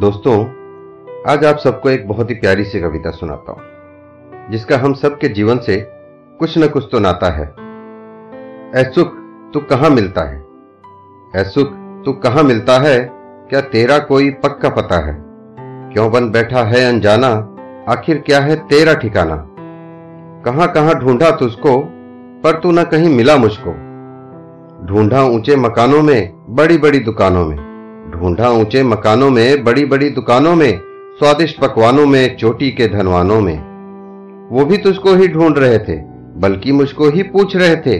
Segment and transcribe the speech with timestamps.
[0.00, 0.44] दोस्तों,
[1.28, 5.58] आज आप सबको एक बहुत ही प्यारी सी कविता सुनाता हूँ, जिसका हम सबके जीवन
[5.58, 5.76] से
[6.38, 7.46] कुछ न कुछ तो नाता है।
[8.74, 9.12] ऐ सुख,
[9.54, 10.46] तू कहाँ मिलता है?
[11.36, 11.72] ऐ सुख,
[12.04, 12.98] तू कहाँ मिलता है?
[13.50, 15.24] क्या तेरा कोई पक्का पता है?
[15.92, 17.34] क्यों बन बैठा है अनजाना?
[17.88, 19.44] आखिर क्या है तेरा ठिकाना?
[20.44, 21.80] कहाँ कहाँ ढूंढा तुझको
[22.44, 23.72] पर तू ना कहीं मिला मुझको?
[24.86, 27.67] ढूंढा ऊँचे मकानों में बड़ी बड़ी दुकानों में।
[28.08, 30.80] ढूंढा ऊँचे मकानों में बड़ी बड़ी दुकानों में,
[31.18, 33.68] स्वादिष्ट पकवानों में, चोटी के धनवानों में।
[34.50, 35.96] वो भी तुझको ही ढूंढ रहे थे,
[36.36, 37.98] बल्कि मुझको ही पूछ रहे थे।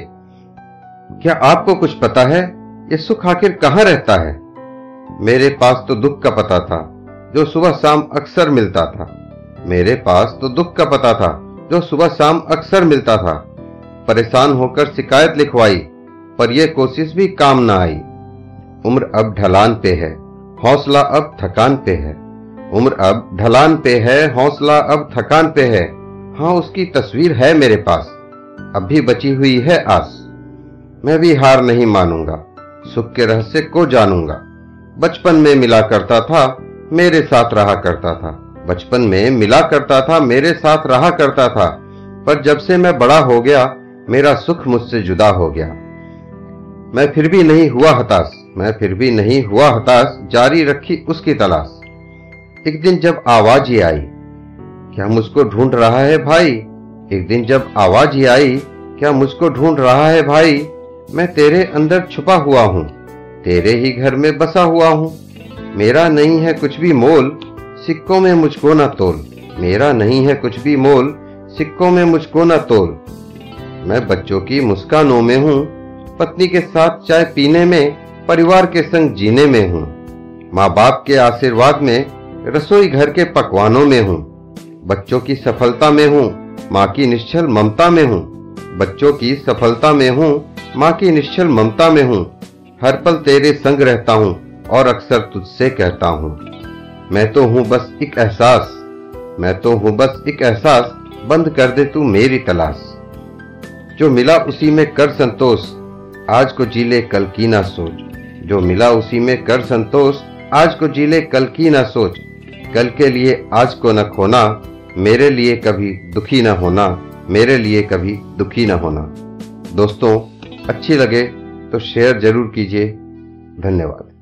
[1.12, 2.43] क्या आपको कुछ पता है,
[2.93, 4.41] ये सुख आखिर कहाँ रहता है?
[5.21, 7.06] मेरे पास तो दुख का पता था,
[7.37, 9.15] जो सुबह शाम अक्सर मिलता था।
[9.67, 13.45] मेरे पास तो दुख का पता था, जो सुबह शाम अक्सर मिलता था।
[14.09, 15.77] परेशान होकर शिकायत लिखवाई,
[16.39, 18.01] पर यह कोशिश भी काम ना आई।
[18.88, 20.10] उम्र अब ढलान पे है,
[20.65, 22.12] हौसला अब थकान पे है।
[22.74, 25.83] उम्र अब ढलान पे है, हौसला अब थकान पे है।
[26.39, 28.08] हाँ उसकी तस्वीर है मेरे पास
[28.77, 30.14] अब भी बची हुई है आस।
[31.05, 32.45] मैं भी हार नहीं मानूँगा,
[32.95, 34.34] सुख के रहस्य को जानूँगा।
[34.98, 36.47] बचपन में मिला करता था,
[36.92, 38.30] मेरे साथ रहा करता था।
[38.69, 41.67] बचपन में मिला करता था, मेरे साथ रहा करता था।
[42.27, 43.64] पर जब से मैं बड़ा हो गया,
[44.11, 45.67] मेरा सुख मुझसे जुदा हो गया।
[46.95, 51.34] मैं फिर भी नहीं हुआ हताश। मैं फिर भी नहीं हुआ हताश, जारी रखी उसकी
[51.34, 54.01] तलाश। एक दिन जब आवाज़ ही आई,
[54.95, 56.51] क्या मुझको ढूंढ रहा है भाई?
[57.12, 58.56] एक दिन जब आवाज़ ही आई,
[58.98, 60.56] क्या मुझको ढूंढ रहा है भाई?
[61.11, 62.84] मैं तेरे अंदर छुपा हुआ हूँ,
[63.45, 65.12] तेरे ही घर में बसा हुआ हूँ।
[65.77, 67.31] मेरा नहीं है कुछ भी मोल,
[67.86, 69.25] सिक्कों में मुझको ना तोल।
[69.61, 71.14] मेरा नहीं है कुछ भी मोल,
[71.59, 72.89] सिक्कों में मुझको ना तोल।
[73.89, 75.59] मैं बच्चों की मुस्कानों में हूँ,
[76.19, 79.81] पत्नी के साथ चाय पीने में परिवार के संग जीने में हूँ।
[80.55, 82.07] माँ बाप के आशीर्वाद में,
[82.47, 84.17] रसोई घर के पकवानों में हूँ।
[84.87, 86.25] बच्चों की सफलता में हूँ,
[86.73, 88.20] माँ की निश्चल ममता में हूँ।
[88.79, 90.29] बच्चों की सफलता में हूँ,
[90.77, 92.20] माँ की निश्चल ममता में हूँ।
[92.83, 96.31] हर पल तेरे संग रहता हूँ और अक्सर तुझसे कहता हूँ,
[97.13, 98.75] मैं तो हूँ बस एक एहसास,
[99.41, 100.92] मैं तो हूँ बस एक एहसास,
[101.27, 102.85] बंद कर दे तू मेरी तलाश।
[103.98, 105.67] जो मिला उसी में कर संतोष,
[106.31, 108.05] आज को जी ले कल की ना सोच।
[108.48, 110.17] जो मिला उसी में कर संतोष,
[110.53, 112.19] आज को जीले कल की न सोच।
[112.75, 114.63] कल के लिए आज को न खोना,
[114.97, 116.89] मेरे लिए कभी दुखी न होना,
[117.31, 119.01] मेरे लिए कभी दुखी न होना।
[119.77, 120.19] दोस्तों,
[120.69, 121.23] अच्छी लगे
[121.73, 122.89] तो शेयर ज़रूर कीजिए।
[123.61, 124.17] धन्यवाद।